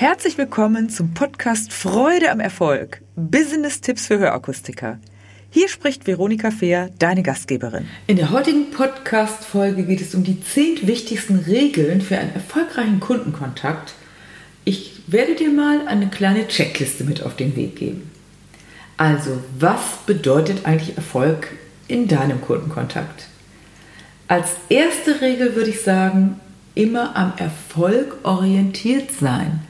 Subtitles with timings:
[0.00, 3.02] Herzlich willkommen zum Podcast Freude am Erfolg.
[3.16, 4.98] Business-Tipps für Hörakustiker.
[5.50, 7.86] Hier spricht Veronika Fehr, deine Gastgeberin.
[8.06, 13.92] In der heutigen Podcast-Folge geht es um die zehn wichtigsten Regeln für einen erfolgreichen Kundenkontakt.
[14.64, 18.10] Ich werde dir mal eine kleine Checkliste mit auf den Weg geben.
[18.96, 21.48] Also, was bedeutet eigentlich Erfolg
[21.88, 23.26] in deinem Kundenkontakt?
[24.28, 26.40] Als erste Regel würde ich sagen,
[26.74, 29.60] immer am Erfolg orientiert sein.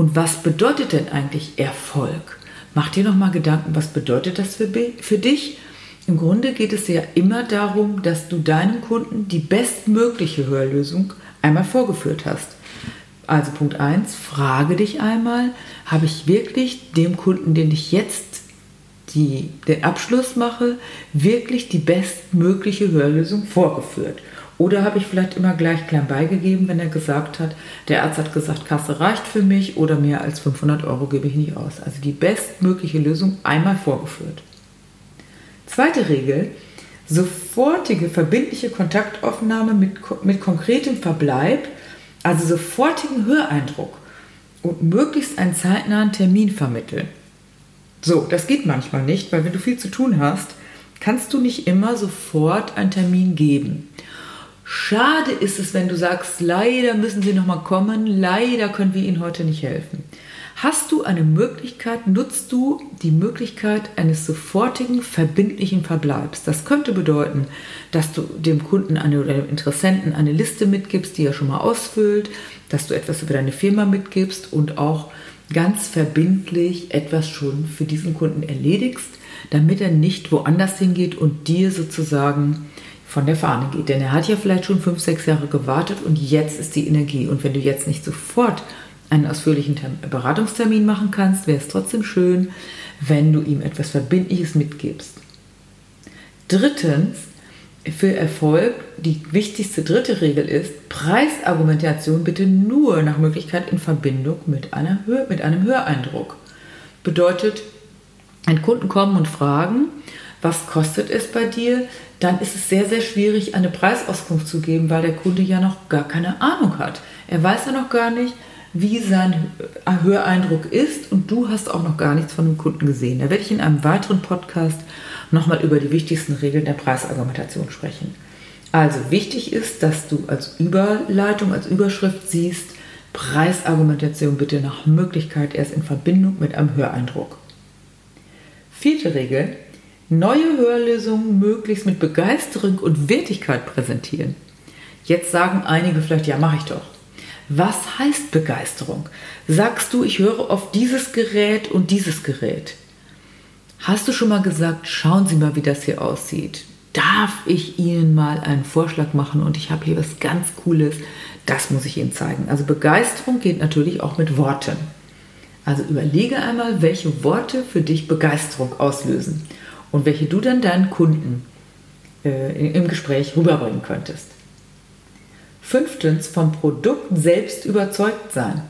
[0.00, 2.38] Und was bedeutet denn eigentlich Erfolg?
[2.74, 4.66] Mach dir noch mal Gedanken, was bedeutet das für,
[4.98, 5.58] für dich?
[6.06, 11.64] Im Grunde geht es ja immer darum, dass du deinem Kunden die bestmögliche Hörlösung einmal
[11.64, 12.48] vorgeführt hast.
[13.26, 15.50] Also Punkt 1, frage dich einmal,
[15.84, 18.44] habe ich wirklich dem Kunden, den ich jetzt
[19.14, 20.78] die, den Abschluss mache,
[21.12, 24.20] wirklich die bestmögliche Hörlösung vorgeführt?
[24.60, 27.56] Oder habe ich vielleicht immer gleich klein beigegeben, wenn er gesagt hat,
[27.88, 31.34] der Arzt hat gesagt, Kasse reicht für mich oder mehr als 500 Euro gebe ich
[31.34, 31.80] nicht aus.
[31.80, 34.42] Also die bestmögliche Lösung einmal vorgeführt.
[35.64, 36.50] Zweite Regel,
[37.08, 39.92] sofortige verbindliche Kontaktaufnahme mit,
[40.24, 41.66] mit konkretem Verbleib,
[42.22, 43.96] also sofortigen Höreindruck
[44.62, 47.08] und möglichst einen zeitnahen Termin vermitteln.
[48.02, 50.50] So, das geht manchmal nicht, weil wenn du viel zu tun hast,
[51.00, 53.88] kannst du nicht immer sofort einen Termin geben.
[54.72, 59.02] Schade ist es, wenn du sagst, leider müssen Sie noch mal kommen, leider können wir
[59.02, 60.04] Ihnen heute nicht helfen.
[60.54, 66.44] Hast du eine Möglichkeit, nutzt du die Möglichkeit eines sofortigen, verbindlichen Verbleibs.
[66.44, 67.48] Das könnte bedeuten,
[67.90, 71.58] dass du dem Kunden eine, oder dem Interessenten eine Liste mitgibst, die er schon mal
[71.58, 72.30] ausfüllt,
[72.68, 75.10] dass du etwas über deine Firma mitgibst und auch
[75.52, 79.18] ganz verbindlich etwas schon für diesen Kunden erledigst,
[79.50, 82.70] damit er nicht woanders hingeht und dir sozusagen
[83.10, 83.88] von der Fahne geht.
[83.88, 87.26] Denn er hat ja vielleicht schon fünf, sechs Jahre gewartet und jetzt ist die Energie.
[87.26, 88.62] Und wenn du jetzt nicht sofort
[89.10, 89.76] einen ausführlichen
[90.08, 92.50] Beratungstermin machen kannst, wäre es trotzdem schön,
[93.00, 95.14] wenn du ihm etwas Verbindliches mitgibst.
[96.46, 97.16] Drittens,
[97.98, 104.74] für Erfolg, die wichtigste dritte Regel ist, Preisargumentation bitte nur nach Möglichkeit in Verbindung mit,
[104.74, 106.36] einer Hör mit einem Höreindruck.
[107.02, 107.62] Bedeutet,
[108.46, 109.86] ein Kunden kommen und fragen,
[110.42, 111.86] was kostet es bei dir,
[112.18, 115.88] dann ist es sehr, sehr schwierig, eine Preisauskunft zu geben, weil der Kunde ja noch
[115.88, 117.00] gar keine Ahnung hat.
[117.28, 118.34] Er weiß ja noch gar nicht,
[118.72, 119.50] wie sein
[120.02, 123.18] Höreindruck ist und du hast auch noch gar nichts von dem Kunden gesehen.
[123.18, 124.80] Da werde ich in einem weiteren Podcast
[125.30, 128.14] nochmal über die wichtigsten Regeln der Preisargumentation sprechen.
[128.72, 132.66] Also wichtig ist, dass du als Überleitung, als Überschrift siehst,
[133.12, 137.38] Preisargumentation bitte nach Möglichkeit erst in Verbindung mit einem Höreindruck.
[138.70, 139.56] Vierte Regel,
[140.10, 144.34] neue Hörlösungen möglichst mit Begeisterung und Wertigkeit präsentieren.
[145.04, 146.82] Jetzt sagen einige vielleicht, ja, mache ich doch.
[147.48, 149.08] Was heißt Begeisterung?
[149.48, 152.74] Sagst du, ich höre auf dieses Gerät und dieses Gerät?
[153.78, 156.64] Hast du schon mal gesagt, schauen Sie mal, wie das hier aussieht?
[156.92, 160.96] Darf ich Ihnen mal einen Vorschlag machen und ich habe hier was ganz Cooles?
[161.46, 162.48] Das muss ich Ihnen zeigen.
[162.48, 164.76] Also Begeisterung geht natürlich auch mit Worten.
[165.64, 169.46] Also überlege einmal, welche Worte für dich Begeisterung auslösen
[169.92, 171.44] und welche du dann deinen Kunden
[172.24, 174.26] äh, im Gespräch rüberbringen könntest.
[175.62, 178.62] Fünftens, vom Produkt selbst überzeugt sein.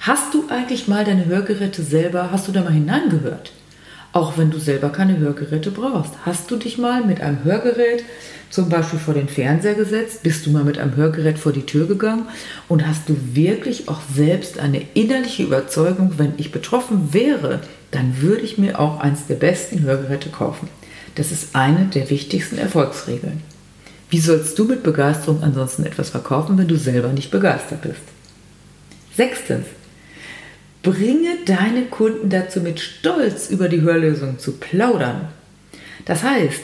[0.00, 3.52] Hast du eigentlich mal deine Hörgeräte selber, hast du da mal hineingehört?
[4.12, 6.12] Auch wenn du selber keine Hörgeräte brauchst.
[6.26, 8.04] Hast du dich mal mit einem Hörgerät
[8.50, 10.22] zum Beispiel vor den Fernseher gesetzt?
[10.22, 12.26] Bist du mal mit einem Hörgerät vor die Tür gegangen?
[12.68, 17.60] Und hast du wirklich auch selbst eine innerliche Überzeugung, wenn ich betroffen wäre,
[17.92, 20.68] dann würde ich mir auch eins der besten Hörgeräte kaufen.
[21.14, 23.42] Das ist eine der wichtigsten Erfolgsregeln.
[24.10, 28.02] Wie sollst du mit Begeisterung ansonsten etwas verkaufen, wenn du selber nicht begeistert bist?
[29.16, 29.66] Sechstens,
[30.82, 35.28] Bringe deine Kunden dazu, mit Stolz über die Hörlösung zu plaudern.
[36.04, 36.60] Das heißt,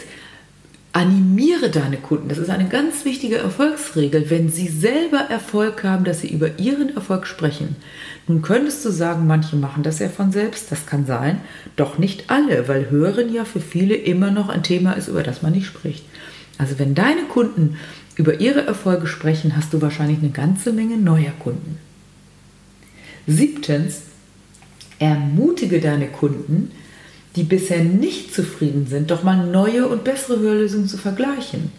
[0.98, 2.28] animiere deine Kunden.
[2.28, 6.96] Das ist eine ganz wichtige Erfolgsregel, wenn sie selber Erfolg haben, dass sie über ihren
[6.96, 7.76] Erfolg sprechen.
[8.26, 11.40] Nun könntest du sagen, manche machen das ja von selbst, das kann sein,
[11.76, 15.40] doch nicht alle, weil Hören ja für viele immer noch ein Thema ist, über das
[15.40, 16.04] man nicht spricht.
[16.58, 17.76] Also wenn deine Kunden
[18.16, 21.78] über ihre Erfolge sprechen, hast du wahrscheinlich eine ganze Menge neuer Kunden.
[23.28, 24.02] Siebtens,
[24.98, 26.72] Ermutige deine Kunden,
[27.38, 31.70] die bisher nicht zufrieden sind, doch mal neue und bessere Hörlösungen zu vergleichen.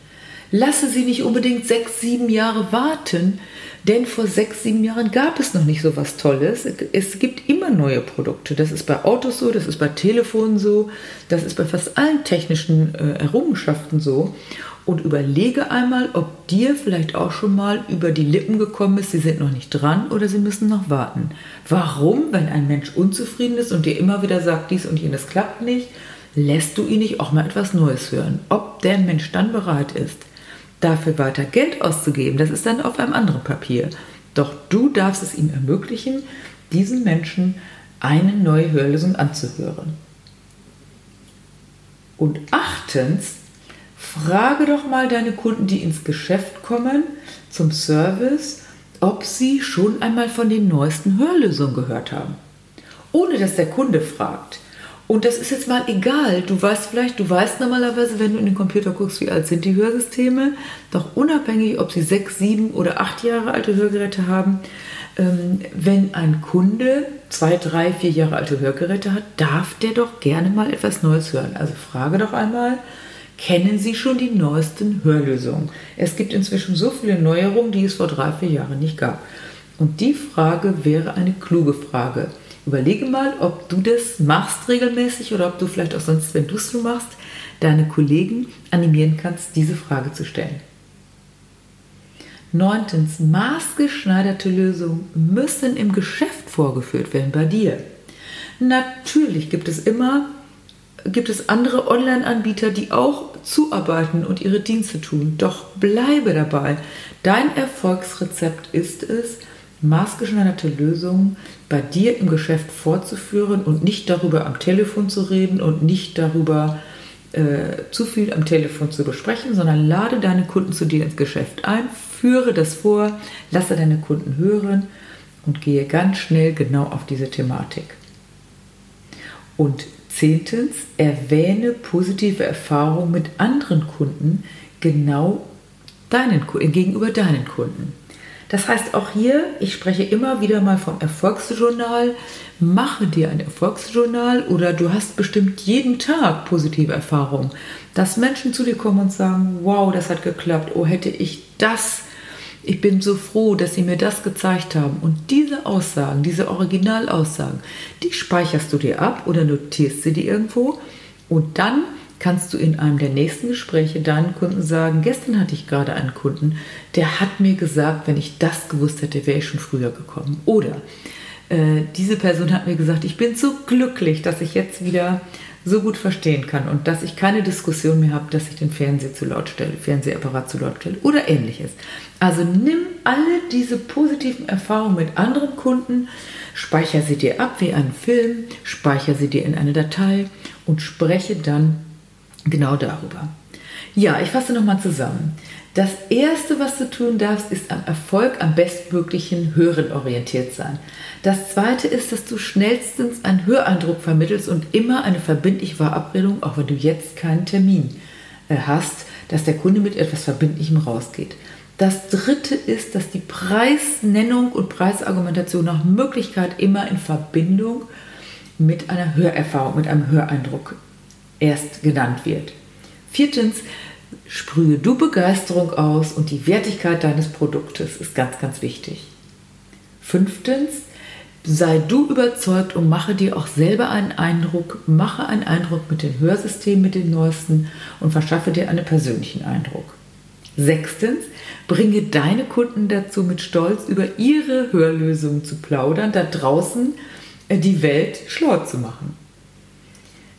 [0.52, 3.40] Lasse sie nicht unbedingt sechs, sieben Jahre warten,
[3.84, 6.66] denn vor sechs, sieben Jahren gab es noch nicht so was Tolles.
[6.92, 8.56] Es gibt immer neue Produkte.
[8.56, 10.90] Das ist bei Autos so, das ist bei Telefonen so,
[11.28, 14.34] das ist bei fast allen technischen äh, Errungenschaften so.
[14.90, 19.20] Und überlege einmal, ob dir vielleicht auch schon mal über die Lippen gekommen ist, sie
[19.20, 21.30] sind noch nicht dran oder sie müssen noch warten.
[21.68, 25.62] Warum, wenn ein Mensch unzufrieden ist und dir immer wieder sagt, dies und jenes klappt
[25.62, 25.90] nicht,
[26.34, 28.40] lässt du ihn nicht auch mal etwas Neues hören?
[28.50, 30.18] Ob der Mensch dann bereit ist,
[30.80, 33.92] dafür weiter Geld auszugeben, das ist dann auf einem anderen Papier.
[34.34, 36.24] Doch du darfst es ihm ermöglichen,
[36.74, 37.54] diesen Menschen
[38.00, 39.94] eine neue Hörlösung anzuhören.
[42.18, 43.36] Und achtens,
[44.00, 47.04] frage doch mal deine Kunden, die ins Geschäft kommen,
[47.52, 48.62] zum Service,
[49.02, 52.36] ob sie schon einmal von den neuesten Hörlösungen gehört haben.
[53.12, 54.60] Ohne dass der Kunde fragt.
[55.08, 56.44] Und das ist jetzt mal egal.
[56.44, 59.66] Du weißt vielleicht, du weißt normalerweise, wenn du in den Computer guckst, wie alt sind
[59.66, 60.54] die Hörsysteme.
[60.92, 64.60] Doch unabhängig, ob sie sechs, sieben oder acht Jahre alte Hörgeräte haben,
[65.18, 70.52] ähm, wenn ein Kunde zwei, drei, vier Jahre alte Hörgeräte hat, darf der doch gerne
[70.52, 71.56] mal etwas Neues hören.
[71.56, 72.78] Also frage doch einmal,
[73.40, 75.70] kennen Sie schon die neuesten Hörlösungen?
[75.96, 79.24] Es gibt inzwischen so viele Neuerungen, die es vor drei, vier Jahren nicht gab.
[79.78, 82.28] Und die Frage wäre eine kluge Frage.
[82.66, 86.56] Überlege mal, ob du das machst regelmäßig oder ob du vielleicht auch sonst, wenn du
[86.56, 87.08] es so machst,
[87.62, 90.60] deine Kollegen animieren kannst, diese Frage zu stellen.
[92.52, 97.78] Neuntens, maßgeschneiderte Lösungen müssen im Geschäft vorgeführt werden bei dir.
[98.60, 100.30] Natürlich gibt es immer
[101.06, 105.36] gibt es andere Online-Anbieter, die auch zuarbeiten und ihre Dienste tun.
[105.38, 106.78] Doch bleibe dabei.
[107.24, 109.38] Dein Erfolgsrezept ist es,
[109.82, 111.38] maßgeschneiderte Lösungen
[111.70, 116.80] bei dir im Geschäft vorzuführen und nicht darüber am Telefon zu reden und nicht darüber
[117.32, 121.66] äh, zu viel am Telefon zu besprechen, sondern lade deine Kunden zu dir ins Geschäft
[121.66, 121.84] ein,
[122.20, 123.20] führe das vor,
[123.52, 124.88] lasse deine Kunden hören
[125.46, 127.96] und gehe ganz schnell genau auf diese Thematik.
[129.56, 134.44] Und zehntens, erwähne positive Erfahrungen mit anderen Kunden
[134.80, 135.46] genau
[136.10, 137.94] deinen, gegenüber deinen Kunden.
[138.50, 142.16] Das heißt auch hier, ich spreche immer wieder mal vom Erfolgsjournal.
[142.60, 147.52] Mache dir ein Erfolgsjournal oder du hast bestimmt jeden Tag positive Erfahrungen,
[147.94, 152.02] dass Menschen zu dir kommen und sagen, wow, das hat geklappt, oh hätte ich das,
[152.64, 154.98] ich bin so froh, dass sie mir das gezeigt haben.
[155.02, 157.60] Und diese Aussagen, diese Originalaussagen,
[158.04, 160.80] die speicherst du dir ab oder notierst sie dir irgendwo
[161.30, 161.84] und dann
[162.20, 166.14] kannst du in einem der nächsten Gespräche deinen Kunden sagen, gestern hatte ich gerade einen
[166.14, 166.58] Kunden,
[166.96, 170.42] der hat mir gesagt, wenn ich das gewusst hätte, wäre ich schon früher gekommen.
[170.46, 170.82] Oder
[171.48, 175.22] äh, diese Person hat mir gesagt, ich bin so glücklich, dass ich jetzt wieder
[175.70, 179.14] so gut verstehen kann und dass ich keine Diskussion mehr habe, dass ich den Fernseher
[179.14, 181.72] zu laut stelle, Fernsehapparat zu laut stelle oder ähnliches.
[182.20, 186.08] Also nimm alle diese positiven Erfahrungen mit anderen Kunden,
[186.54, 190.26] speicher sie dir ab wie einen Film, speicher sie dir in eine Datei
[190.66, 191.78] und spreche dann
[192.46, 193.30] genau darüber.
[193.96, 195.36] Ja, ich fasse nochmal zusammen.
[195.76, 200.80] Das Erste, was du tun darfst, ist am Erfolg am bestmöglichen Hören orientiert sein.
[201.22, 206.58] Das Zweite ist, dass du schnellstens einen Höreindruck vermittelst und immer eine verbindliche Verabredung, auch
[206.58, 207.96] wenn du jetzt keinen Termin
[208.50, 211.36] äh, hast, dass der Kunde mit etwas Verbindlichem rausgeht.
[211.78, 217.84] Das Dritte ist, dass die Preisnennung und Preisargumentation nach Möglichkeit immer in Verbindung
[218.58, 220.76] mit einer Hörerfahrung, mit einem Höreindruck
[221.40, 222.52] erst genannt wird.
[223.12, 223.58] Viertens,
[224.28, 229.08] sprühe du Begeisterung aus und die Wertigkeit deines Produktes ist ganz, ganz wichtig.
[230.02, 230.70] Fünftens,
[231.44, 236.20] sei du überzeugt und mache dir auch selber einen Eindruck, mache einen Eindruck mit dem
[236.20, 237.68] Hörsystem, mit den neuesten
[238.00, 239.94] und verschaffe dir einen persönlichen Eindruck.
[240.58, 241.24] Sechstens,
[241.68, 246.94] bringe deine Kunden dazu, mit Stolz über ihre Hörlösungen zu plaudern, da draußen
[247.48, 249.16] äh, die Welt schlauer zu machen.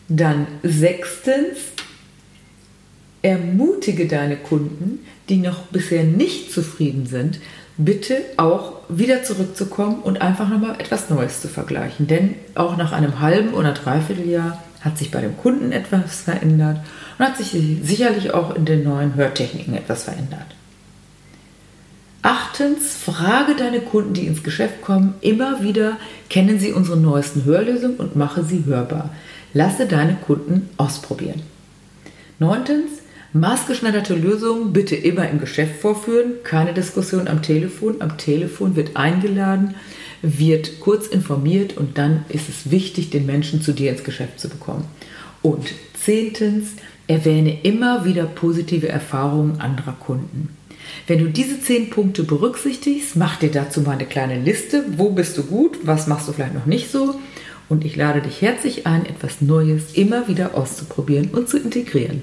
[0.09, 1.59] Dann sechstens,
[3.23, 7.39] ermutige deine Kunden, die noch bisher nicht zufrieden sind,
[7.77, 12.07] bitte auch wieder zurückzukommen und einfach nochmal etwas Neues zu vergleichen.
[12.07, 16.81] Denn auch nach einem halben oder dreiviertel Jahr hat sich bei dem Kunden etwas verändert
[17.19, 17.51] und hat sich
[17.83, 20.47] sicherlich auch in den neuen Hörtechniken etwas verändert.
[22.23, 25.97] Achtens, frage deine Kunden, die ins Geschäft kommen, immer wieder,
[26.29, 29.11] kennen sie unsere neuesten Hörlösungen und mache sie hörbar.
[29.55, 31.43] Lasse deine Kunden ausprobieren.
[32.39, 32.91] Neuntens,
[33.33, 37.97] maßgeschneiderte Lösungen bitte immer im Geschäft vorführen, keine Diskussion am Telefon.
[38.01, 39.75] Am Telefon wird eingeladen,
[40.23, 44.49] wird kurz informiert und dann ist es wichtig, den Menschen zu dir ins Geschäft zu
[44.49, 44.85] bekommen.
[45.43, 46.73] Und zehntens,
[47.11, 50.57] Erwähne immer wieder positive Erfahrungen anderer Kunden.
[51.09, 54.85] Wenn du diese zehn Punkte berücksichtigst, mach dir dazu mal eine kleine Liste.
[54.97, 55.79] Wo bist du gut?
[55.83, 57.19] Was machst du vielleicht noch nicht so?
[57.69, 62.23] Und ich lade dich herzlich ein, etwas Neues immer wieder auszuprobieren und zu integrieren.